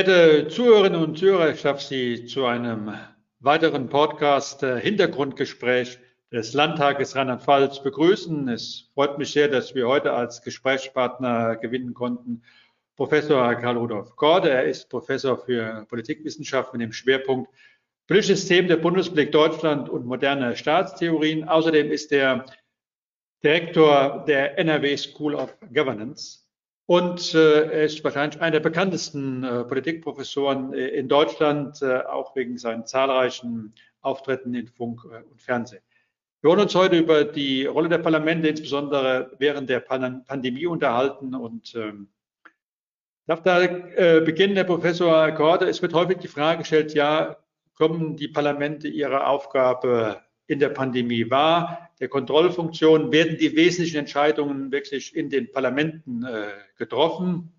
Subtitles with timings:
[0.00, 2.94] Verehrte Zuhörerinnen und Zuhörer, ich darf Sie zu einem
[3.40, 5.98] weiteren Podcast äh, Hintergrundgespräch
[6.32, 8.48] des Landtages Rheinland-Pfalz begrüßen.
[8.48, 12.42] Es freut mich sehr, dass wir heute als Gesprächspartner gewinnen konnten
[12.96, 14.48] Professor Karl Rudolf Gorde.
[14.48, 17.50] Er ist Professor für Politikwissenschaft mit dem Schwerpunkt
[18.06, 21.46] Politisches System der Bundesblick Deutschland und moderne Staatstheorien.
[21.46, 22.46] Außerdem ist er
[23.44, 26.39] Direktor der NRW School of Governance.
[26.90, 32.34] Und äh, er ist wahrscheinlich einer der bekanntesten äh, Politikprofessoren äh, in Deutschland, äh, auch
[32.34, 35.84] wegen seinen zahlreichen Auftritten in Funk äh, und Fernsehen.
[36.40, 41.32] Wir wollen uns heute über die Rolle der Parlamente, insbesondere während der Pan Pandemie, unterhalten.
[41.36, 42.08] Und ähm,
[43.28, 45.66] darf da äh, beginnen, Herr Professor Korte.
[45.66, 47.36] Es wird häufig die Frage gestellt, ja,
[47.76, 51.90] kommen die Parlamente ihrer Aufgabe in der Pandemie wahr?
[52.00, 57.52] Der Kontrollfunktion werden die wesentlichen Entscheidungen wirklich in den Parlamenten äh, getroffen.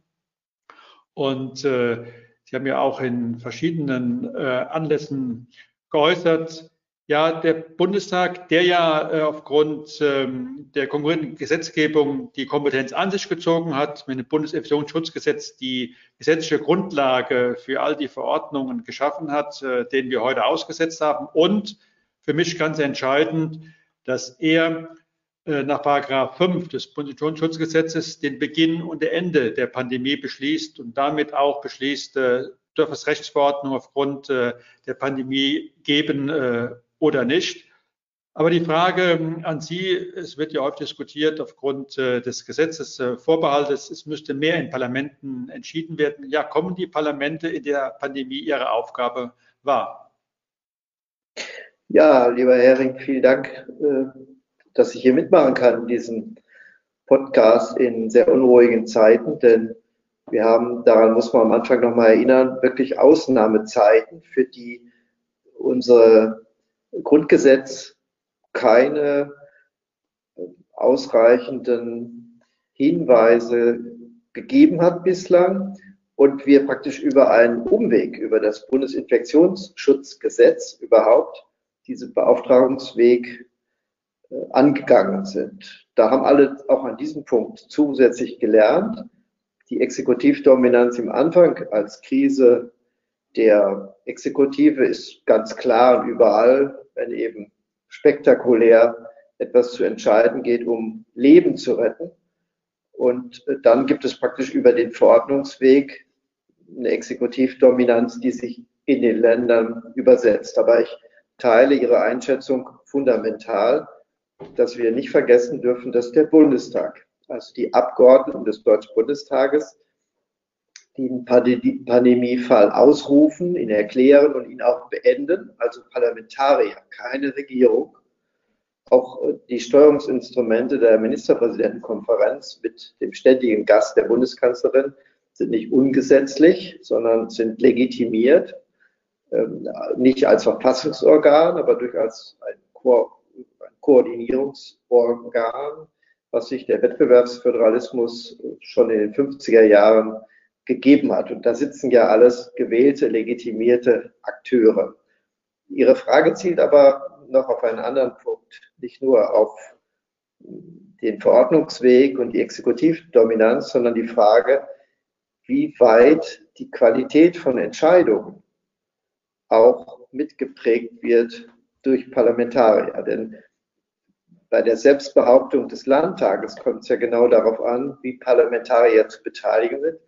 [1.14, 2.03] Und äh,
[2.44, 5.48] Sie haben ja auch in verschiedenen äh, Anlässen
[5.89, 6.70] geäußert,
[7.11, 13.28] ja, der Bundestag, der ja äh, aufgrund ähm, der konkurrenten Gesetzgebung die Kompetenz an sich
[13.28, 19.83] gezogen hat, mit dem Bundesinfektionsschutzgesetz die gesetzliche Grundlage für all die Verordnungen geschaffen hat, äh,
[19.92, 21.28] denen wir heute ausgesetzt haben.
[21.33, 21.78] Und
[22.22, 23.59] für mich ganz entscheidend,
[24.03, 24.89] dass er
[25.45, 30.95] äh, nach Paragraph 5 des Bundesinfektionsschutzgesetzes den Beginn und der Ende der Pandemie beschließt und
[30.95, 32.44] damit auch beschließt, äh,
[32.77, 34.53] dürfen es Rechtsverordnungen aufgrund äh,
[34.86, 36.31] der Pandemie geben
[36.99, 37.66] oder nicht.
[38.33, 43.17] Aber die Frage ähm, an Sie, es wird ja oft diskutiert aufgrund des Gesetzes äh,
[43.17, 46.30] Vorbehaltes, es müsste mehr in Parlamenten entschieden werden.
[46.30, 49.33] Ja, kommen die Parlamente in der Pandemie ihrer Aufgabe
[49.64, 50.11] wahr?
[51.94, 54.06] Ja, lieber Hering, vielen Dank, äh,
[54.74, 56.36] dass ich hier mitmachen kann in diesem
[57.06, 59.76] Podcast in sehr unruhigen Zeiten, denn
[60.30, 64.90] wir haben, daran muss man am Anfang nochmal erinnern, wirklich Ausnahmezeiten, für die
[65.58, 66.46] unsere
[67.04, 67.98] Grundgesetz
[68.54, 69.34] keine
[70.72, 72.42] ausreichenden
[72.72, 73.82] Hinweise
[74.32, 75.76] gegeben hat bislang
[76.16, 81.46] und wir praktisch über einen Umweg, über das Bundesinfektionsschutzgesetz überhaupt
[81.87, 83.49] diesen Beauftragungsweg
[84.30, 85.87] äh, angegangen sind.
[85.95, 89.03] Da haben alle auch an diesem Punkt zusätzlich gelernt.
[89.69, 92.73] Die Exekutivdominanz im Anfang als Krise
[93.36, 97.52] der Exekutive ist ganz klar und überall wenn eben
[97.87, 98.95] spektakulär
[99.37, 102.11] etwas zu entscheiden geht, um Leben zu retten.
[102.92, 106.05] Und äh, dann gibt es praktisch über den Verordnungsweg
[106.77, 110.58] eine Exekutivdominanz, die sich in den Ländern übersetzt.
[110.58, 110.98] Aber ich
[111.42, 113.88] teile Ihre Einschätzung fundamental,
[114.56, 119.78] dass wir nicht vergessen dürfen, dass der Bundestag, also die Abgeordneten des Deutschen Bundestages,
[120.98, 127.98] den Pandemiefall ausrufen, ihn erklären und ihn auch beenden, also Parlamentarier, keine Regierung.
[128.90, 134.94] Auch die Steuerungsinstrumente der Ministerpräsidentenkonferenz mit dem ständigen Gast der Bundeskanzlerin
[135.31, 138.54] sind nicht ungesetzlich, sondern sind legitimiert,
[139.95, 143.12] nicht als Verfassungsorgan, aber durchaus ein, Ko
[143.59, 145.88] ein Koordinierungsorgan,
[146.31, 150.18] was sich der Wettbewerbsföderalismus schon in den 50er Jahren
[150.65, 151.31] gegeben hat.
[151.31, 154.95] Und da sitzen ja alles gewählte, legitimierte Akteure.
[155.69, 159.57] Ihre Frage zielt aber noch auf einen anderen Punkt, nicht nur auf
[160.39, 164.68] den Verordnungsweg und die Exekutivdominanz, sondern die Frage,
[165.45, 168.44] wie weit die Qualität von Entscheidungen
[169.51, 171.48] auch mitgeprägt wird
[171.84, 173.01] durch Parlamentarier.
[173.04, 173.36] Denn
[174.50, 179.81] bei der Selbstbehauptung des Landtages kommt es ja genau darauf an, wie Parlamentarier zu beteiligen
[179.81, 180.00] sind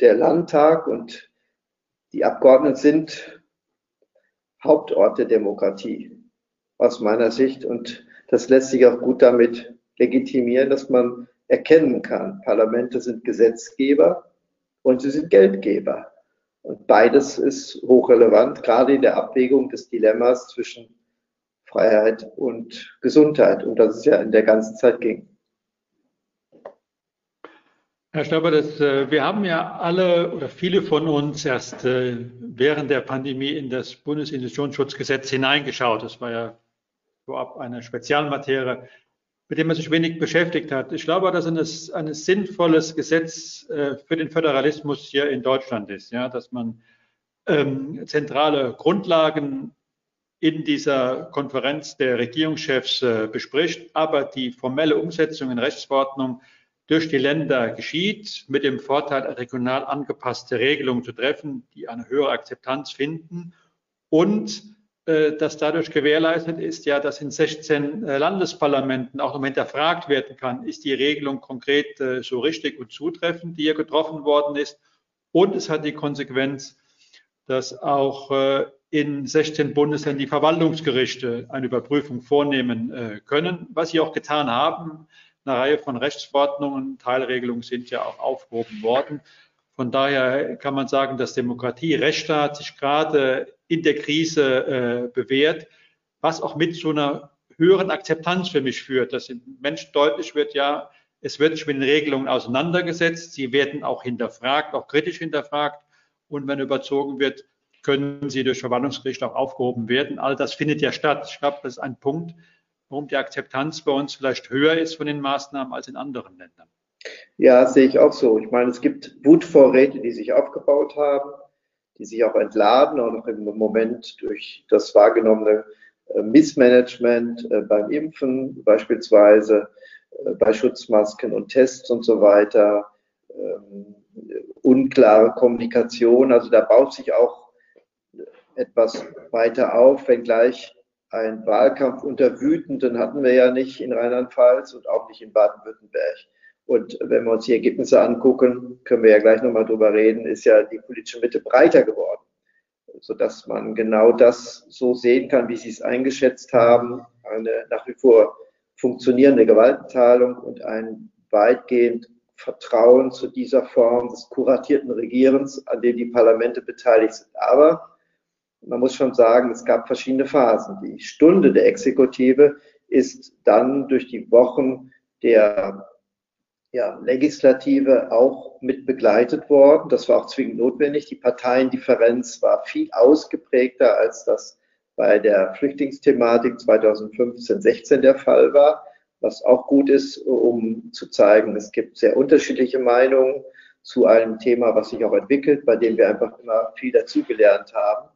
[0.00, 1.30] der Landtag und
[2.12, 3.42] die Abgeordneten sind
[4.62, 6.16] Hauptort der Demokratie
[6.78, 7.64] aus meiner Sicht.
[7.64, 14.30] Und das lässt sich auch gut damit legitimieren, dass man erkennen kann, Parlamente sind Gesetzgeber
[14.82, 16.12] und sie sind Geldgeber.
[16.68, 20.94] Und beides ist hochrelevant, gerade in der Abwägung des Dilemmas zwischen
[21.64, 25.26] Freiheit und Gesundheit, um das es ja in der ganzen Zeit ging.
[28.12, 32.90] Herr Stauber, das, äh, wir haben ja alle oder viele von uns erst äh, während
[32.90, 36.02] der Pandemie in das Bundesinstitutionsschutzgesetz hineingeschaut.
[36.02, 36.58] Das war ja
[37.24, 38.82] vorab eine Spezialmaterie,
[39.48, 40.92] mit dem man sich wenig beschäftigt hat.
[40.92, 46.12] Ich glaube, dass es ein, sinnvolles Gesetz äh, für den Föderalismus hier in Deutschland ist,
[46.12, 46.82] ja, dass man
[47.46, 49.74] ähm, zentrale Grundlagen
[50.40, 56.42] in dieser Konferenz der Regierungschefs äh, bespricht, aber die formelle Umsetzung in Rechtsverordnung
[56.86, 62.30] durch die Länder geschieht, mit dem Vorteil, regional angepasste Regelungen zu treffen, die eine höhere
[62.30, 63.52] Akzeptanz finden
[64.10, 64.62] und
[65.08, 70.36] äh, dass dadurch gewährleistet ist, ja, dass in 16 äh, Landesparlamenten auch noch hinterfragt werden
[70.36, 74.78] kann, ist die Regelung konkret äh, so richtig und zutreffend, die hier getroffen worden ist.
[75.32, 76.76] Und es hat die Konsequenz,
[77.46, 78.30] dass auch
[78.90, 85.06] in 16 Bundesländern die Verwaltungsgerichte eine Überprüfung vornehmen können, was sie auch getan haben.
[85.44, 89.20] Eine Reihe von Rechtsverordnungen, Teilregelungen sind ja auch aufgehoben worden.
[89.78, 95.68] Von daher kann man sagen, dass Demokratie, Rechtsstaat sich gerade in der Krise äh, bewährt,
[96.20, 100.54] was auch mit so einer höheren Akzeptanz für mich führt, dass den Menschen deutlich wird,
[100.54, 100.90] ja,
[101.20, 105.80] es wird sich mit den Regelungen auseinandergesetzt, sie werden auch hinterfragt, auch kritisch hinterfragt
[106.26, 107.44] und wenn überzogen wird,
[107.82, 110.18] können sie durch Verwaltungsgericht auch aufgehoben werden.
[110.18, 111.28] All das findet ja statt.
[111.30, 112.34] Ich glaube, das ist ein Punkt,
[112.88, 116.68] warum die Akzeptanz bei uns vielleicht höher ist von den Maßnahmen als in anderen Ländern.
[117.36, 118.38] Ja, sehe ich auch so.
[118.38, 121.30] Ich meine, es gibt Wutvorräte, die sich aufgebaut haben,
[121.98, 125.64] die sich auch entladen, auch noch im Moment durch das wahrgenommene
[126.14, 129.68] äh, Missmanagement äh, beim Impfen, beispielsweise
[130.24, 132.86] äh, bei Schutzmasken und Tests und so weiter,
[133.30, 133.94] ähm,
[134.62, 136.32] unklare Kommunikation.
[136.32, 137.48] Also da baut sich auch
[138.56, 140.74] etwas weiter auf, wenngleich
[141.10, 146.16] ein Wahlkampf unter Wütenden hatten wir ja nicht in Rheinland-Pfalz und auch nicht in Baden-Württemberg.
[146.68, 150.44] Und wenn wir uns die Ergebnisse angucken, können wir ja gleich nochmal drüber reden, ist
[150.44, 152.20] ja die politische Mitte breiter geworden,
[153.00, 157.94] sodass man genau das so sehen kann, wie Sie es eingeschätzt haben, eine nach wie
[157.94, 158.36] vor
[158.76, 162.06] funktionierende Gewaltenteilung und ein weitgehend
[162.36, 167.30] Vertrauen zu dieser Form des kuratierten Regierens, an dem die Parlamente beteiligt sind.
[167.32, 167.96] Aber
[168.60, 170.76] man muss schon sagen, es gab verschiedene Phasen.
[170.82, 172.56] Die Stunde der Exekutive
[172.88, 174.90] ist dann durch die Wochen
[175.22, 175.88] der
[176.78, 179.88] ja, Legislative auch mit begleitet worden.
[179.88, 181.06] Das war auch zwingend notwendig.
[181.06, 184.60] Die Parteiendifferenz war viel ausgeprägter, als das
[184.94, 188.84] bei der Flüchtlingsthematik 2015-16 der Fall war,
[189.18, 193.42] was auch gut ist, um zu zeigen, es gibt sehr unterschiedliche Meinungen
[193.82, 198.08] zu einem Thema, was sich auch entwickelt, bei dem wir einfach immer viel dazugelernt haben.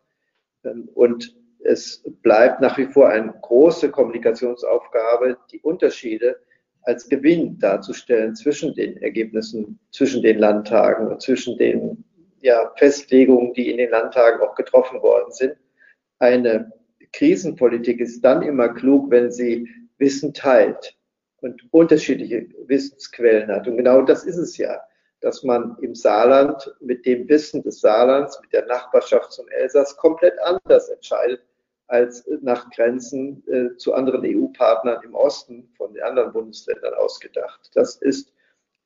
[0.94, 6.36] Und es bleibt nach wie vor eine große Kommunikationsaufgabe, die Unterschiede
[6.82, 12.04] als Gewinn darzustellen zwischen den Ergebnissen, zwischen den Landtagen und zwischen den
[12.40, 15.56] ja, Festlegungen, die in den Landtagen auch getroffen worden sind.
[16.18, 16.72] Eine
[17.12, 19.68] Krisenpolitik ist dann immer klug, wenn sie
[19.98, 20.96] Wissen teilt
[21.40, 23.68] und unterschiedliche Wissensquellen hat.
[23.68, 24.80] Und genau das ist es ja,
[25.20, 30.34] dass man im Saarland mit dem Wissen des Saarlands, mit der Nachbarschaft zum Elsass komplett
[30.42, 31.42] anders entscheidet
[31.92, 37.70] als nach Grenzen äh, zu anderen EU-Partnern im Osten von den anderen Bundesländern ausgedacht.
[37.74, 38.32] Das ist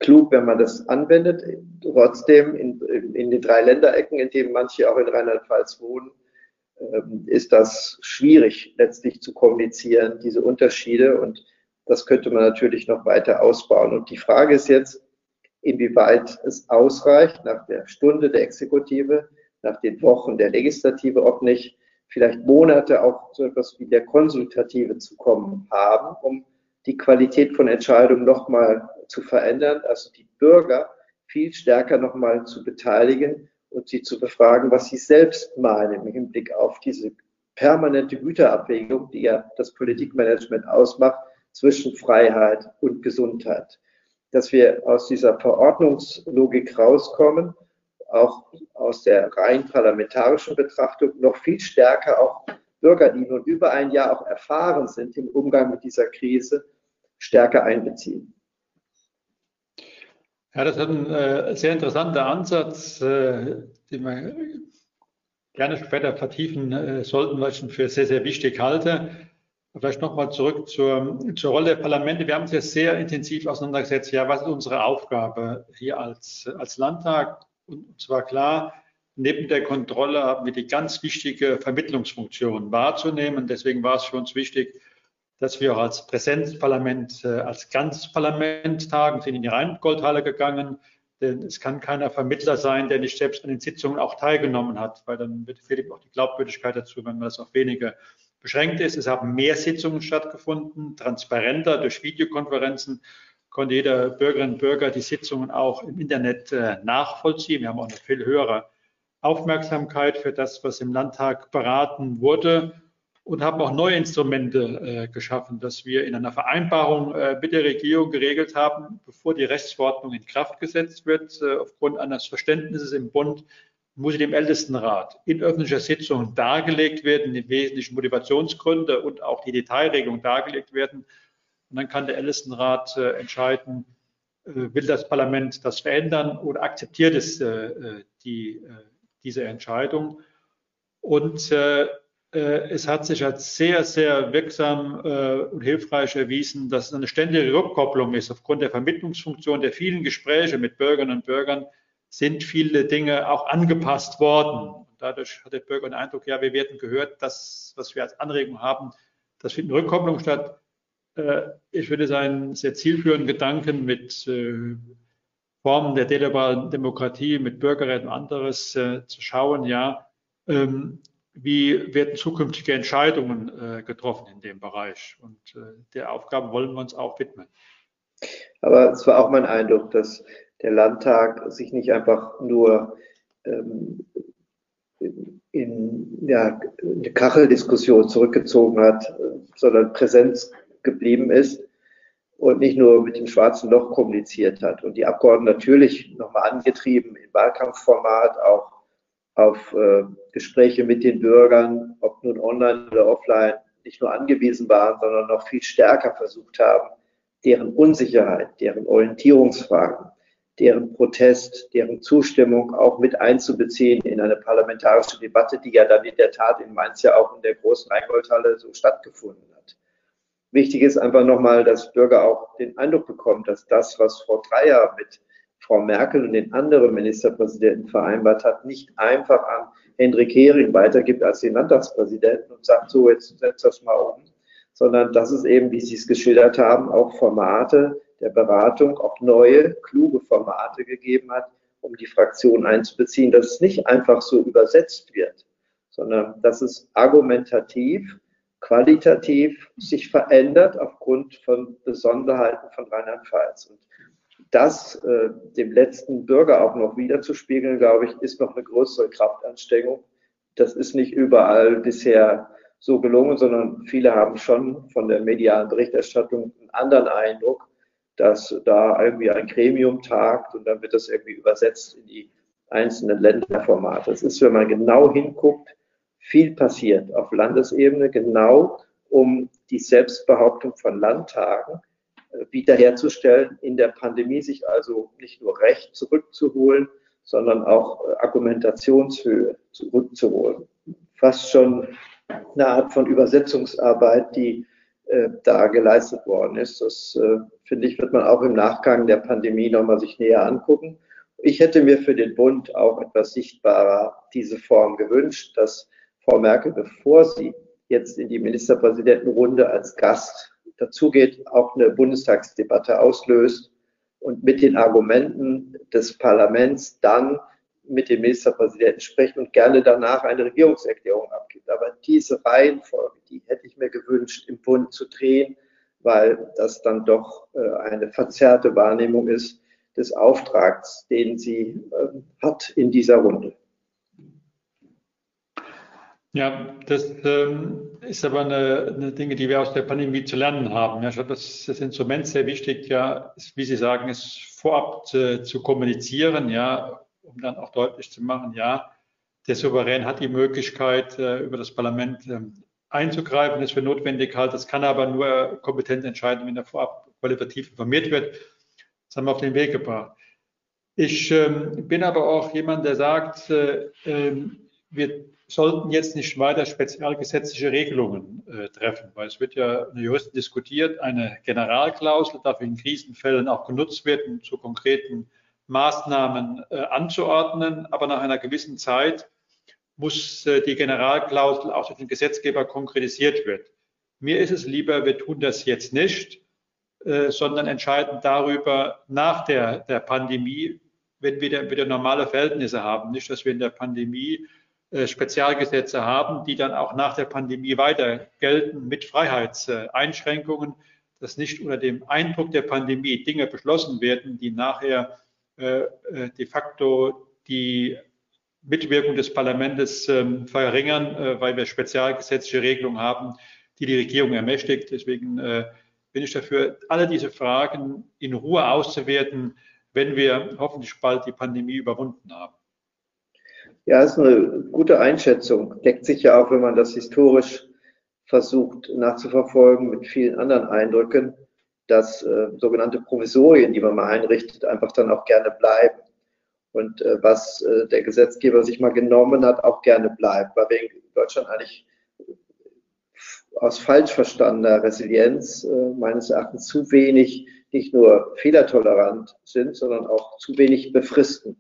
[0.00, 1.40] klug, wenn man das anwendet.
[1.82, 2.80] Trotzdem in,
[3.14, 6.10] in den drei Länderecken, in denen manche auch in Rheinland-Pfalz wohnen,
[6.80, 11.20] ähm, ist das schwierig letztlich zu kommunizieren, diese Unterschiede.
[11.20, 11.44] Und
[11.86, 13.96] das könnte man natürlich noch weiter ausbauen.
[13.96, 15.00] Und die Frage ist jetzt,
[15.62, 19.28] inwieweit es ausreicht nach der Stunde der Exekutive,
[19.62, 21.78] nach den Wochen der Legislative, ob nicht
[22.16, 26.46] vielleicht Monate auch so etwas wie der Konsultative zu kommen haben, um
[26.86, 30.88] die Qualität von Entscheidungen nochmal zu verändern, also die Bürger
[31.26, 36.50] viel stärker nochmal zu beteiligen und sie zu befragen, was sie selbst meinen im Hinblick
[36.54, 37.12] auf diese
[37.54, 41.18] permanente Güterabwägung, die ja das Politikmanagement ausmacht,
[41.52, 43.78] zwischen Freiheit und Gesundheit.
[44.30, 47.52] Dass wir aus dieser Verordnungslogik rauskommen
[48.10, 52.46] auch aus der rein parlamentarischen Betrachtung noch viel stärker auch
[52.80, 56.64] Bürger, die nun über ein Jahr auch erfahren sind im Umgang mit dieser Krise,
[57.18, 58.34] stärker einbeziehen.
[60.54, 64.36] Ja, das ist ein äh, sehr interessanter Ansatz, äh, den wir
[65.52, 69.10] gerne später vertiefen äh, sollten, weil ich ihn für sehr, sehr wichtig halte.
[69.78, 72.26] Vielleicht nochmal zurück zur, zur Rolle der Parlamente.
[72.26, 74.12] Wir haben uns ja sehr intensiv auseinandergesetzt.
[74.12, 77.45] Ja, was ist unsere Aufgabe hier als, als Landtag?
[77.66, 78.74] Und zwar klar,
[79.16, 83.46] neben der Kontrolle haben wir die ganz wichtige Vermittlungsfunktion wahrzunehmen.
[83.46, 84.80] Deswegen war es für uns wichtig,
[85.38, 90.78] dass wir auch als Präsenzparlament, äh, als ganzes Parlament tagen, sind in die Rheingoldhalle gegangen.
[91.20, 95.02] Denn es kann keiner Vermittler sein, der nicht selbst an den Sitzungen auch teilgenommen hat,
[95.06, 97.96] weil dann wird, fehlt auch die Glaubwürdigkeit dazu, wenn man das auf wenige
[98.40, 98.96] beschränkt ist.
[98.96, 103.02] Es haben mehr Sitzungen stattgefunden, transparenter durch Videokonferenzen
[103.56, 107.62] konnte jeder Bürgerin und Bürger die Sitzungen auch im Internet äh, nachvollziehen.
[107.62, 108.66] Wir haben auch eine viel höhere
[109.22, 112.74] Aufmerksamkeit für das, was im Landtag beraten wurde
[113.24, 117.64] und haben auch neue Instrumente äh, geschaffen, dass wir in einer Vereinbarung äh, mit der
[117.64, 123.42] Regierung geregelt haben, bevor die Rechtsverordnung in Kraft gesetzt wird, aufgrund eines Verständnisses im Bund,
[123.94, 130.20] muss dem Ältestenrat in öffentlicher Sitzung dargelegt werden, die wesentlichen Motivationsgründe und auch die Detailregelung
[130.20, 131.06] dargelegt werden.
[131.76, 133.84] Und dann kann der Ältestenrat äh, entscheiden,
[134.46, 138.62] äh, will das Parlament das verändern oder akzeptiert es äh, die,
[139.22, 140.22] diese Entscheidung.
[141.02, 141.52] Und
[142.32, 145.00] es hat sich als sehr, sehr wirksam
[145.52, 150.58] und hilfreich erwiesen, dass es eine ständige Rückkopplung ist aufgrund der Vermittlungsfunktion der vielen Gespräche
[150.58, 151.66] mit Bürgerinnen und Bürgern,
[152.08, 154.86] sind viele Dinge auch angepasst worden.
[154.98, 158.60] Dadurch hat der Bürger den Eindruck, ja, wir werden gehört, das, was wir als Anregung
[158.60, 158.92] haben,
[159.38, 160.60] das findet Rückkopplung statt.
[161.16, 164.76] Äh, ich würde sagen, sehr zielführenden Gedanken mit äh,
[165.62, 170.06] Formen der deliberalen Demokratie, mit Bürgerrechten und anderes äh, zu schauen, ja,
[170.46, 171.00] ähm,
[171.34, 175.18] wie werden zukünftige Entscheidungen getroffen in dem Bereich.
[175.20, 175.36] Und
[175.92, 177.46] der Aufgabe wollen wir uns auch widmen.
[178.62, 180.24] Aber es war auch mein Eindruck, dass
[180.62, 182.96] der Landtag sich nicht einfach nur
[183.44, 184.06] ähm,
[185.50, 189.14] in ja, eine Kacheldiskussion zurückgezogen hat,
[189.56, 190.50] sondern Präsenz
[190.86, 191.62] geblieben ist
[192.38, 194.82] und nicht nur mit dem schwarzen Loch kommuniziert hat.
[194.82, 198.72] Und die Abgeordneten natürlich nochmal angetrieben im Wahlkampfformat, auch
[199.34, 204.98] auf äh, Gespräche mit den Bürgern, ob nun online oder offline, nicht nur angewiesen waren,
[205.00, 206.88] sondern noch viel stärker versucht haben,
[207.44, 210.10] deren Unsicherheit, deren Orientierungsfragen
[210.58, 216.16] deren Protest, deren Zustimmung auch mit einzubeziehen in eine parlamentarische Debatte, die ja dann in
[216.16, 219.76] der Tat in Mainz ja auch in der großen Rheingoldhalle so stattgefunden hat.
[220.56, 224.96] Wichtig ist einfach nochmal, dass Bürger auch den Eindruck bekommen, dass das, was Frau Dreier
[224.96, 225.20] mit
[225.58, 231.40] Frau Merkel und den anderen Ministerpräsidenten vereinbart hat, nicht einfach an Hendrik Hering weitergibt als
[231.40, 234.22] den Landtagspräsidenten und sagt, so, jetzt setzt das mal um,
[234.72, 239.74] sondern dass es eben, wie Sie es geschildert haben, auch Formate der Beratung auch neue,
[239.82, 241.50] kluge Formate gegeben hat,
[241.82, 245.44] um die Fraktion einzubeziehen, dass es nicht einfach so übersetzt wird,
[245.90, 248.18] sondern dass es argumentativ,
[248.60, 253.66] qualitativ sich verändert aufgrund von Besonderheiten von Rheinland-Pfalz.
[253.66, 253.78] Und
[254.50, 260.04] das äh, dem letzten Bürger auch noch wiederzuspiegeln, glaube ich, ist noch eine größere Kraftanstrengung.
[260.54, 266.52] Das ist nicht überall bisher so gelungen, sondern viele haben schon von der medialen Berichterstattung
[266.60, 267.68] einen anderen Eindruck
[268.16, 272.30] dass da irgendwie ein Gremium tagt und dann wird das irgendwie übersetzt in die
[272.70, 274.10] einzelnen Länderformate.
[274.10, 275.75] Es ist, wenn man genau hinguckt,
[276.26, 278.80] viel passiert auf Landesebene, genau
[279.10, 281.80] um die Selbstbehauptung von Landtagen
[282.32, 286.88] äh, wiederherzustellen, in der Pandemie sich also nicht nur Recht zurückzuholen,
[287.22, 290.66] sondern auch äh, Argumentationshöhe zurückzuholen.
[291.14, 291.86] Fast schon
[292.28, 294.66] eine Art von Übersetzungsarbeit, die
[295.06, 296.80] äh, da geleistet worden ist.
[296.80, 300.98] Das äh, finde ich, wird man auch im Nachgang der Pandemie nochmal sich näher angucken.
[301.38, 305.88] Ich hätte mir für den Bund auch etwas sichtbarer diese Form gewünscht, dass
[306.28, 307.54] Frau Merkel, bevor sie
[307.88, 313.70] jetzt in die Ministerpräsidentenrunde als Gast dazugeht, auch eine Bundestagsdebatte auslöst
[314.18, 317.38] und mit den Argumenten des Parlaments dann
[317.88, 321.70] mit dem Ministerpräsidenten spricht und gerne danach eine Regierungserklärung abgibt.
[321.70, 325.56] Aber diese Reihenfolge, die hätte ich mir gewünscht, im Bund zu drehen,
[326.00, 329.60] weil das dann doch äh, eine verzerrte Wahrnehmung ist
[329.96, 332.08] des Auftrags, den sie äh,
[332.42, 333.54] hat in dieser Runde.
[336.36, 340.68] Ja, das ähm, ist aber eine, eine, Dinge, die wir aus der Pandemie zu lernen
[340.68, 341.02] haben.
[341.02, 345.06] Ja, ich glaube, das, das Instrument sehr wichtig, ja, ist, wie Sie sagen, ist vorab
[345.06, 348.92] zu, zu kommunizieren, ja, um dann auch deutlich zu machen, ja,
[349.46, 352.52] der Souverän hat die Möglichkeit, äh, über das Parlament ähm,
[352.90, 354.52] einzugreifen, das für notwendig hält.
[354.52, 358.38] Das kann aber nur kompetent entscheiden, wenn er vorab qualitativ informiert wird.
[359.08, 360.14] Das haben wir auf den Weg gebracht.
[360.96, 364.50] Ich ähm, bin aber auch jemand, der sagt, äh, äh,
[364.90, 370.34] wir sollten jetzt nicht weiter spezialgesetzliche Regelungen äh, treffen, weil es wird ja in Juristen
[370.34, 375.28] diskutiert, eine Generalklausel dafür in Krisenfällen auch genutzt wird, um zu konkreten
[375.68, 379.28] Maßnahmen äh, anzuordnen, aber nach einer gewissen Zeit
[379.96, 383.64] muss äh, die Generalklausel auch durch den Gesetzgeber konkretisiert werden.
[384.18, 386.40] Mir ist es lieber, wir tun das jetzt nicht,
[387.04, 390.80] äh, sondern entscheiden darüber nach der, der Pandemie,
[391.20, 393.10] wenn wir wieder normale Verhältnisse haben.
[393.10, 394.46] Nicht, dass wir in der Pandemie
[395.04, 400.74] Spezialgesetze haben, die dann auch nach der Pandemie weiter gelten mit Freiheitseinschränkungen,
[401.20, 405.18] dass nicht unter dem Eindruck der Pandemie Dinge beschlossen werden, die nachher
[405.58, 407.96] äh, äh, de facto die
[408.62, 413.34] Mitwirkung des Parlaments ähm, verringern, äh, weil wir spezialgesetzliche Regelungen haben,
[413.78, 414.90] die die Regierung ermächtigt.
[414.90, 419.58] Deswegen bin ich dafür, alle diese Fragen in Ruhe auszuwerten,
[419.92, 422.54] wenn wir hoffentlich bald die Pandemie überwunden haben.
[423.86, 425.80] Ja, ist eine gute Einschätzung.
[425.82, 427.64] Deckt sich ja auch, wenn man das historisch
[428.24, 431.34] versucht nachzuverfolgen mit vielen anderen Eindrücken,
[431.86, 436.00] dass äh, sogenannte Provisorien, die man mal einrichtet, einfach dann auch gerne bleiben.
[436.72, 440.82] Und äh, was äh, der Gesetzgeber sich mal genommen hat, auch gerne bleibt, weil wir
[440.82, 441.86] in Deutschland eigentlich
[443.54, 450.38] aus falsch verstandener Resilienz äh, meines Erachtens zu wenig nicht nur fehlertolerant sind, sondern auch
[450.38, 451.56] zu wenig befristen,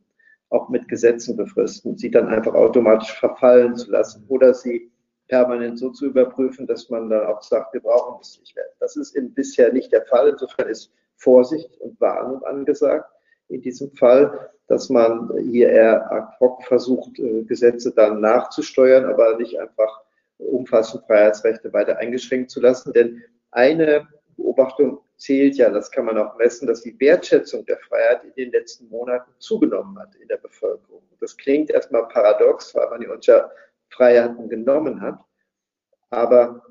[0.50, 4.90] auch mit Gesetzen befristen, sie dann einfach automatisch verfallen zu lassen oder sie
[5.28, 8.64] permanent so zu überprüfen, dass man dann auch sagt, wir brauchen das nicht mehr.
[8.78, 10.28] Das ist eben bisher nicht der Fall.
[10.28, 13.10] Insofern ist Vorsicht und Warnung angesagt
[13.48, 19.36] in diesem Fall, dass man hier eher ad hoc versucht, äh, Gesetze dann nachzusteuern, aber
[19.36, 20.02] nicht einfach
[20.38, 22.92] umfassend Freiheitsrechte weiter eingeschränkt zu lassen.
[22.92, 23.22] Denn
[23.52, 28.34] eine Beobachtung zählt ja, das kann man auch messen, dass die Wertschätzung der Freiheit in
[28.36, 31.02] den letzten Monaten zugenommen hat in der Bevölkerung.
[31.20, 33.50] Das klingt erstmal paradox, weil man uns ja
[33.90, 35.18] Freiheiten genommen hat.
[36.10, 36.62] Aber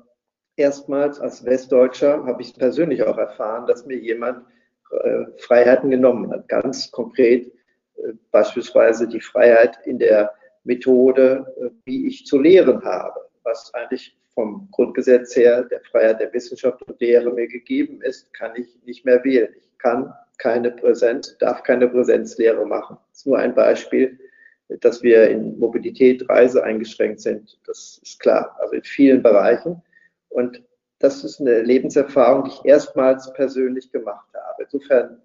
[0.56, 4.46] erstmals als Westdeutscher habe ich persönlich auch erfahren, dass mir jemand
[4.90, 6.48] äh, Freiheiten genommen hat.
[6.48, 7.52] Ganz konkret
[7.96, 10.32] äh, beispielsweise die Freiheit in der
[10.64, 16.32] Methode, äh, wie ich zu lehren habe was eigentlich vom Grundgesetz her der Freiheit der
[16.32, 19.48] Wissenschaft und Lehre mir gegeben ist, kann ich nicht mehr wählen.
[19.58, 22.98] Ich kann keine Präsenz, darf keine Präsenzlehre machen.
[23.10, 24.18] Das ist nur ein Beispiel,
[24.80, 27.58] dass wir in Mobilität, Reise eingeschränkt sind.
[27.66, 29.82] Das ist klar, also in vielen Bereichen.
[30.28, 30.62] Und
[30.98, 34.64] das ist eine Lebenserfahrung, die ich erstmals persönlich gemacht habe.
[34.64, 35.22] Insofern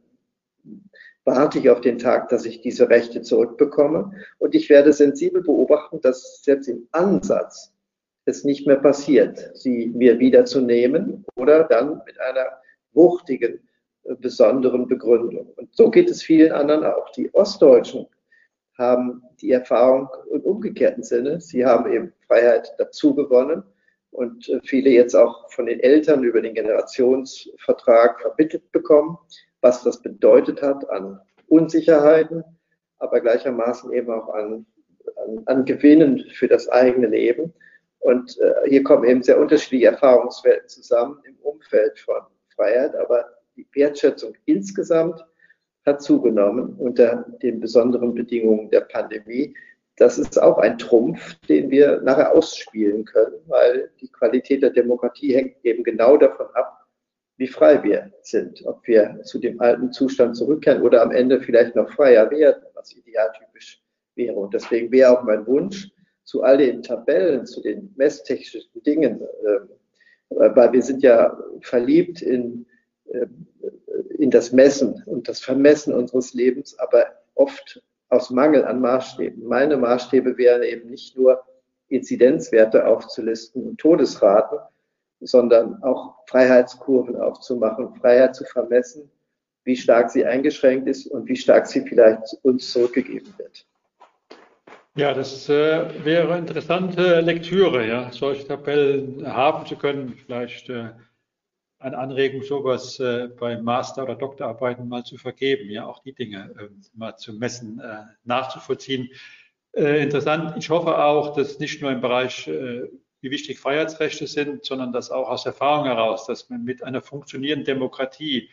[1.25, 4.13] warte ich auf den Tag, dass ich diese Rechte zurückbekomme.
[4.39, 7.73] Und ich werde sensibel beobachten, dass jetzt im Ansatz
[8.31, 12.47] es nicht mehr passiert, sie mir wiederzunehmen oder dann mit einer
[12.93, 13.59] wuchtigen,
[14.03, 15.53] äh, besonderen Begründung.
[15.55, 17.11] Und so geht es vielen anderen auch.
[17.11, 18.07] Die Ostdeutschen
[18.77, 21.39] haben die Erfahrung im umgekehrten Sinne.
[21.39, 23.63] Sie haben eben Freiheit dazu gewonnen
[24.11, 29.17] und äh, viele jetzt auch von den Eltern über den Generationsvertrag vermittelt bekommen,
[29.61, 32.43] was das bedeutet hat an Unsicherheiten,
[32.99, 34.65] aber gleichermaßen eben auch an,
[35.25, 37.53] an, an Gewinnen für das eigene Leben.
[38.01, 42.21] Und äh, hier kommen eben sehr unterschiedliche Erfahrungswelten zusammen im Umfeld von
[42.55, 45.23] Freiheit, aber die Wertschätzung insgesamt
[45.85, 49.55] hat zugenommen unter den besonderen Bedingungen der Pandemie.
[49.97, 55.35] Das ist auch ein Trumpf, den wir nachher ausspielen können, weil die Qualität der Demokratie
[55.35, 56.87] hängt eben genau davon ab,
[57.37, 61.75] wie frei wir sind, ob wir zu dem alten Zustand zurückkehren oder am Ende vielleicht
[61.75, 63.83] noch freier werden, was idealtypisch
[64.15, 64.35] wäre.
[64.35, 65.91] Und deswegen wäre auch mein Wunsch,
[66.31, 69.59] zu all den Tabellen, zu den messtechnischen Dingen, äh,
[70.29, 72.65] weil wir sind ja verliebt in,
[73.09, 73.27] äh,
[74.17, 79.43] in das Messen und das Vermessen unseres Lebens, aber oft aus Mangel an Maßstäben.
[79.43, 81.43] Meine Maßstäbe wären eben nicht nur
[81.89, 84.59] Inzidenzwerte aufzulisten und Todesraten,
[85.19, 89.11] sondern auch Freiheitskurven aufzumachen, Freiheit zu vermessen,
[89.65, 93.65] wie stark sie eingeschränkt ist und wie stark sie vielleicht uns zurückgegeben wird.
[94.97, 100.17] Ja, das äh, wäre interessante Lektüre, ja, solche Tabellen haben zu können.
[100.25, 100.89] Vielleicht äh,
[101.79, 106.53] eine Anregung, sowas äh, bei Master- oder Doktorarbeiten mal zu vergeben, ja, auch die Dinge
[106.59, 109.09] äh, mal zu messen, äh, nachzuvollziehen.
[109.71, 110.55] Äh, interessant.
[110.57, 112.89] Ich hoffe auch, dass nicht nur im Bereich, äh,
[113.21, 117.65] wie wichtig Freiheitsrechte sind, sondern dass auch aus Erfahrung heraus, dass wir mit einer funktionierenden
[117.65, 118.49] Demokratie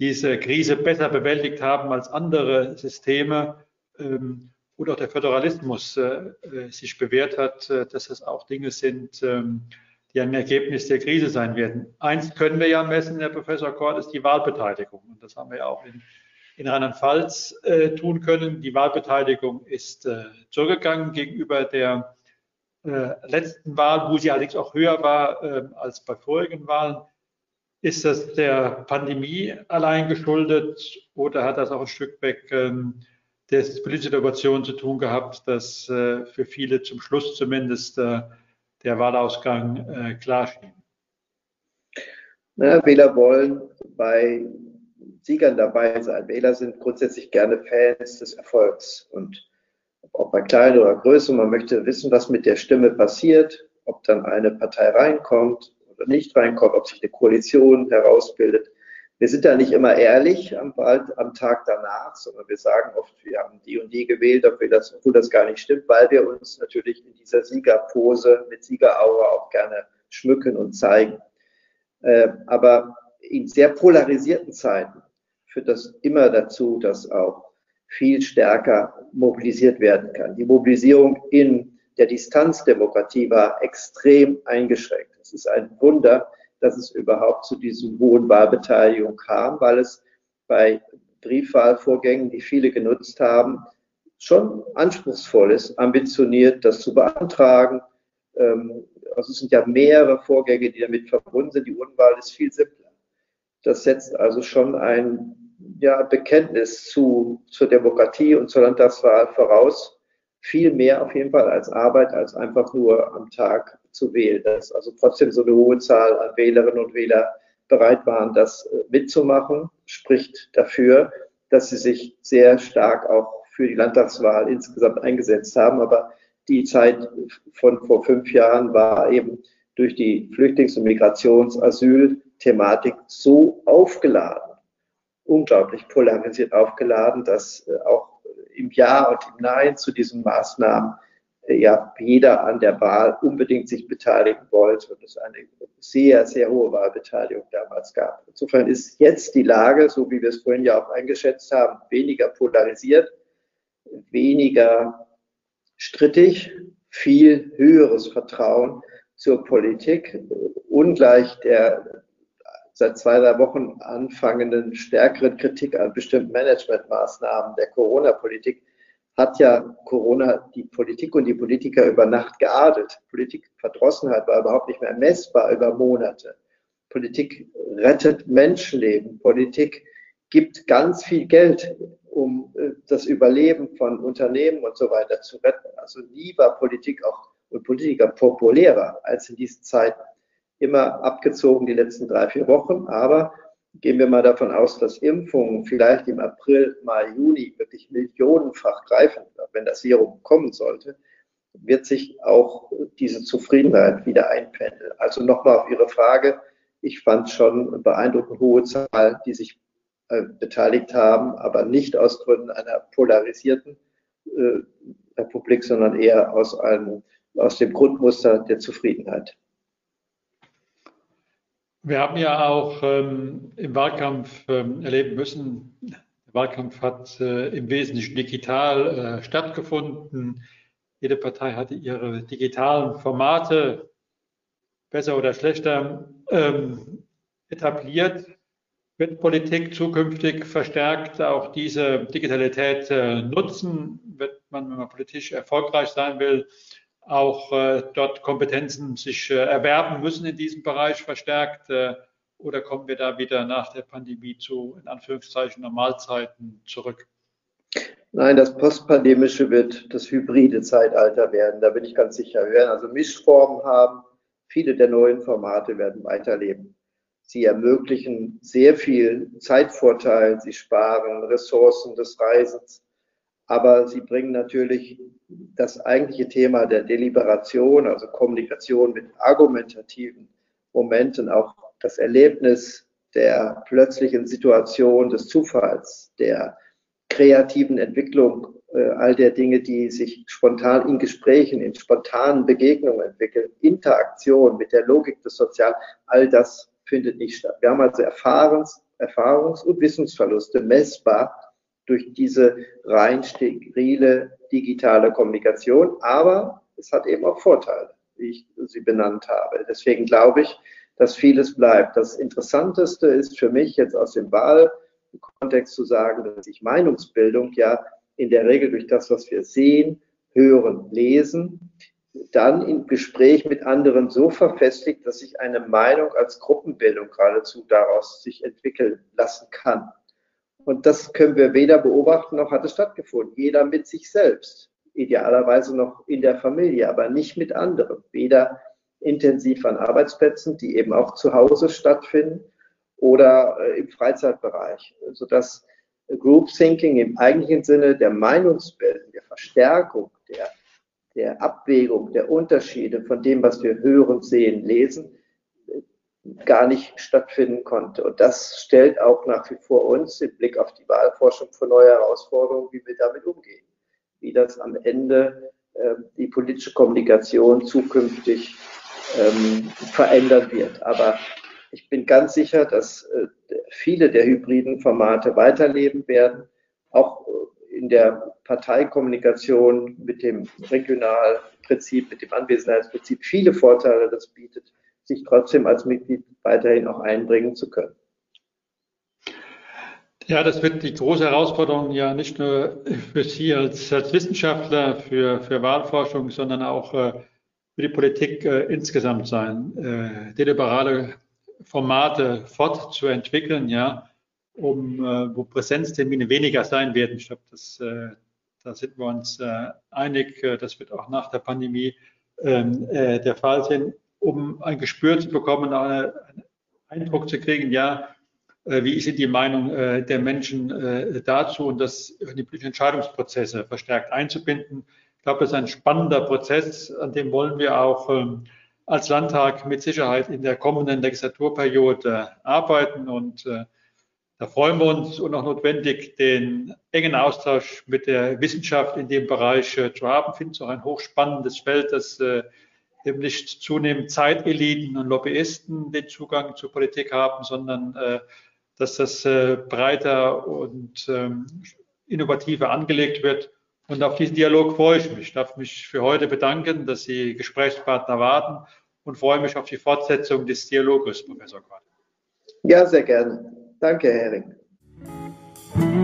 [0.00, 3.64] diese Krise besser bewältigt haben als andere Systeme.
[3.98, 8.70] Ähm, oder auch der Föderalismus äh, äh, sich bewährt hat, äh, dass das auch Dinge
[8.70, 9.62] sind, ähm,
[10.14, 11.94] die ein Ergebnis der Krise sein werden.
[11.98, 15.02] Eins können wir ja messen, Herr Professor Kort, ist die Wahlbeteiligung.
[15.10, 16.00] Und das haben wir ja auch in,
[16.56, 18.62] in Rheinland-Pfalz äh, tun können.
[18.62, 22.16] Die Wahlbeteiligung ist äh, zurückgegangen gegenüber der
[22.84, 26.98] äh, letzten Wahl, wo sie allerdings auch höher war äh, als bei vorigen Wahlen.
[27.82, 30.80] Ist das der Pandemie allein geschuldet
[31.14, 33.00] oder hat das auch ein Stück weg ähm,
[33.50, 38.22] der politische Innovation zu tun gehabt, dass äh, für viele zum Schluss zumindest äh,
[38.84, 40.72] der Wahlausgang äh, klar schien.
[42.56, 43.62] Na, Wähler wollen
[43.96, 44.44] bei
[45.22, 46.28] Siegern dabei sein.
[46.28, 49.48] Wähler sind grundsätzlich gerne Fans des Erfolgs und
[50.12, 54.24] ob bei klein oder größer, man möchte wissen, was mit der Stimme passiert, ob dann
[54.24, 58.70] eine Partei reinkommt oder nicht reinkommt, ob sich eine Koalition herausbildet.
[59.18, 63.40] Wir sind da nicht immer ehrlich am, am Tag danach, sondern wir sagen oft, wir
[63.40, 66.58] haben die und die gewählt, obwohl das, obwohl das gar nicht stimmt, weil wir uns
[66.60, 71.18] natürlich in dieser Siegerpose mit Siegeraura auch gerne schmücken und zeigen.
[72.02, 75.02] Äh, aber in sehr polarisierten Zeiten
[75.46, 77.44] führt das immer dazu, dass auch
[77.88, 80.36] viel stärker mobilisiert werden kann.
[80.36, 85.10] Die Mobilisierung in der Distanzdemokratie war extrem eingeschränkt.
[85.20, 90.02] Es ist ein Wunder, dass es überhaupt zu diesem hohen Wahlbeteiligung kam, weil es
[90.46, 90.80] bei
[91.20, 93.64] Briefwahlvorgängen, die viele genutzt haben,
[94.18, 97.80] schon anspruchsvoll ist, ambitioniert, das zu beantragen.
[98.36, 98.84] Ähm,
[99.16, 101.66] also es sind ja mehrere Vorgänge, die damit verbunden sind.
[101.66, 102.90] Die Unwahl ist viel simpler.
[103.64, 105.34] Das setzt also schon ein
[105.80, 110.00] ja, Bekenntnis zu, zur Demokratie und zur Landtagswahl voraus.
[110.40, 114.42] Viel mehr auf jeden Fall als Arbeit, als einfach nur am Tag zu wählen.
[114.42, 117.26] Dass also trotzdem so eine hohe Zahl an Wählerinnen und Wählern
[117.68, 121.12] bereit waren, das äh, mitzumachen, spricht dafür,
[121.50, 125.80] dass sie sich sehr stark auch für die Landtagswahl insgesamt eingesetzt haben.
[125.80, 126.12] Aber
[126.48, 127.08] die Zeit
[127.54, 129.42] von vor fünf Jahren war eben
[129.74, 134.54] durch die Flüchtlings- und Migrations-Asyl-Thematik so aufgeladen,
[135.24, 138.08] unglaublich polarisiert aufgeladen, dass äh, auch
[138.54, 140.94] im Ja und im Nein zu diesen Maßnahmen
[141.48, 145.38] ja jeder an der Wahl unbedingt sich beteiligen wollte und es eine
[145.80, 148.22] sehr, sehr hohe Wahlbeteiligung damals gab.
[148.26, 152.28] Insofern ist jetzt die Lage, so wie wir es vorhin ja auch eingeschätzt haben, weniger
[152.28, 153.10] polarisiert,
[154.10, 155.06] weniger
[155.76, 156.52] strittig,
[156.90, 158.82] viel höheres Vertrauen
[159.16, 160.18] zur Politik,
[160.68, 162.02] ungleich der
[162.78, 168.62] seit zwei, drei Wochen anfangenden stärkeren Kritik an bestimmten Managementmaßnahmen der Corona-Politik
[169.18, 172.98] hat ja Corona die Politik und die Politiker über Nacht geadelt.
[173.10, 176.36] Politikverdrossenheit war überhaupt nicht mehr messbar über Monate.
[176.88, 179.18] Politik rettet Menschenleben.
[179.18, 179.84] Politik
[180.30, 181.76] gibt ganz viel Geld,
[182.10, 185.68] um äh, das Überleben von Unternehmen und so weiter zu retten.
[185.76, 190.00] Also nie war Politik auch und Politiker populärer als in diesen Zeiten.
[190.60, 193.32] Immer abgezogen die letzten drei, vier Wochen, aber
[193.80, 199.22] gehen wir mal davon aus, dass Impfungen vielleicht im April, Mai, Juni wirklich millionenfach greifen,
[199.52, 200.96] wenn das Serum kommen sollte,
[201.54, 204.92] wird sich auch diese Zufriedenheit wieder einpendeln.
[204.98, 206.40] Also nochmal auf Ihre Frage.
[206.80, 209.58] Ich fand schon beeindruckend hohe Zahl, die sich
[210.08, 213.76] äh, beteiligt haben, aber nicht aus Gründen einer polarisierten
[214.36, 214.60] äh,
[215.16, 217.02] Republik, sondern eher aus, einem,
[217.36, 219.36] aus dem Grundmuster der Zufriedenheit.
[221.88, 227.70] Wir haben ja auch ähm, im Wahlkampf ähm, erleben müssen, der Wahlkampf hat äh, im
[227.70, 230.42] Wesentlichen digital äh, stattgefunden.
[231.00, 233.90] Jede Partei hatte ihre digitalen Formate
[234.90, 237.04] besser oder schlechter ähm,
[237.48, 238.26] etabliert.
[238.98, 244.00] Wird Politik zukünftig verstärkt auch diese Digitalität äh, nutzen?
[244.18, 246.46] Wird man, wenn man politisch erfolgreich sein will,
[247.08, 251.70] auch äh, dort Kompetenzen sich äh, erwerben müssen in diesem Bereich verstärkt?
[251.70, 251.94] Äh,
[252.38, 257.06] oder kommen wir da wieder nach der Pandemie zu, in Anführungszeichen, Normalzeiten zurück?
[258.12, 261.60] Nein, das Postpandemische wird das hybride Zeitalter werden.
[261.60, 262.44] Da bin ich ganz sicher.
[262.46, 264.02] Wir werden also Mischformen haben.
[264.46, 266.74] Viele der neuen Formate werden weiterleben.
[267.22, 270.40] Sie ermöglichen sehr viel Zeitvorteil.
[270.40, 272.82] Sie sparen Ressourcen des Reisens
[273.48, 280.28] aber sie bringen natürlich das eigentliche Thema der Deliberation, also Kommunikation mit argumentativen
[280.72, 286.56] Momenten, auch das Erlebnis der plötzlichen Situation des Zufalls, der
[287.08, 293.50] kreativen Entwicklung, äh, all der Dinge, die sich spontan in Gesprächen, in spontanen Begegnungen entwickeln,
[293.60, 295.74] Interaktion mit der Logik des Sozialen,
[296.06, 297.56] all das findet nicht statt.
[297.60, 301.34] Wir haben also Erfahrungs-, Erfahrungs und Wissensverluste messbar
[301.88, 305.96] durch diese rein sterile digitale Kommunikation.
[306.00, 309.64] Aber es hat eben auch Vorteile, wie ich sie benannt habe.
[309.68, 310.60] Deswegen glaube ich,
[310.96, 311.96] dass vieles bleibt.
[311.96, 317.80] Das Interessanteste ist für mich jetzt aus dem Wahlkontext zu sagen, dass sich Meinungsbildung ja
[318.16, 321.72] in der Regel durch das, was wir sehen, hören, lesen,
[322.32, 328.22] dann im Gespräch mit anderen so verfestigt, dass sich eine Meinung als Gruppenbildung geradezu daraus
[328.22, 329.88] sich entwickeln lassen kann.
[330.68, 333.32] Und das können wir weder beobachten noch hat es stattgefunden.
[333.36, 338.04] Jeder mit sich selbst, idealerweise noch in der Familie, aber nicht mit anderen.
[338.12, 338.60] Weder
[339.00, 342.44] intensiv an Arbeitsplätzen, die eben auch zu Hause stattfinden,
[342.98, 345.64] oder äh, im Freizeitbereich, sodass
[346.18, 350.50] Group Thinking im eigentlichen Sinne der Meinungsbildung, der Verstärkung, der,
[351.14, 355.17] der Abwägung, der Unterschiede von dem, was wir hören, sehen, lesen,
[356.44, 358.04] gar nicht stattfinden konnte.
[358.04, 361.88] Und das stellt auch nach wie vor uns im Blick auf die Wahlforschung vor neue
[361.88, 363.64] Herausforderungen, wie wir damit umgehen.
[364.20, 368.56] Wie das am Ende äh, die politische Kommunikation zukünftig
[369.18, 370.82] ähm, verändern wird.
[370.82, 371.18] Aber
[371.70, 373.26] ich bin ganz sicher, dass äh,
[373.70, 376.48] viele der hybriden Formate weiterleben werden,
[376.90, 384.72] auch äh, in der Parteikommunikation mit dem Regionalprinzip, mit dem Anwesenheitsprinzip viele Vorteile das bietet,
[385.08, 387.94] sich trotzdem als Mitglied weiterhin auch einbringen zu können.
[390.26, 395.40] Ja, das wird die große Herausforderung ja nicht nur für Sie als, als Wissenschaftler, für,
[395.40, 397.12] für Wahlforschung, sondern auch äh,
[397.74, 401.14] für die Politik äh, insgesamt sein, äh, deliberale
[401.62, 404.04] Formate fortzuentwickeln, ja,
[404.52, 407.16] um äh, wo Präsenztermine weniger sein werden.
[407.16, 408.10] Ich glaube, das, äh,
[408.62, 410.42] da sind wir uns äh, einig.
[410.60, 411.96] Das wird auch nach der Pandemie
[412.42, 416.12] ähm, der Fall sein, um ein Gespür zu bekommen, einen
[416.88, 418.08] Eindruck zu kriegen, ja,
[418.68, 422.68] äh, wie ist die Meinung äh, der Menschen äh, dazu und das in die politischen
[422.68, 424.84] Entscheidungsprozesse verstärkt einzubinden.
[425.16, 428.44] Ich glaube, das ist ein spannender Prozess, an dem wollen wir auch ähm,
[428.86, 435.34] als Landtag mit Sicherheit in der kommenden Legislaturperiode arbeiten und da freuen wir uns und
[435.34, 440.30] auch notwendig, den engen Austausch mit der Wissenschaft in dem Bereich zu haben.
[440.30, 442.18] Ich finde es auch ein hochspannendes Feld, das
[443.04, 447.94] eben nicht zunehmend Zeiteliten und Lobbyisten den Zugang zur Politik haben, sondern
[448.78, 451.46] dass das äh, breiter und ähm,
[452.06, 453.50] innovativer angelegt wird.
[453.88, 455.28] Und auf diesen Dialog freue ich mich.
[455.28, 458.66] Ich darf mich für heute bedanken, dass Sie Gesprächspartner warten
[459.04, 461.82] und freue mich auf die Fortsetzung des Dialoges, Professor Quart.
[462.62, 463.52] Ja, sehr gerne.
[463.80, 465.97] Danke, Herr Hering.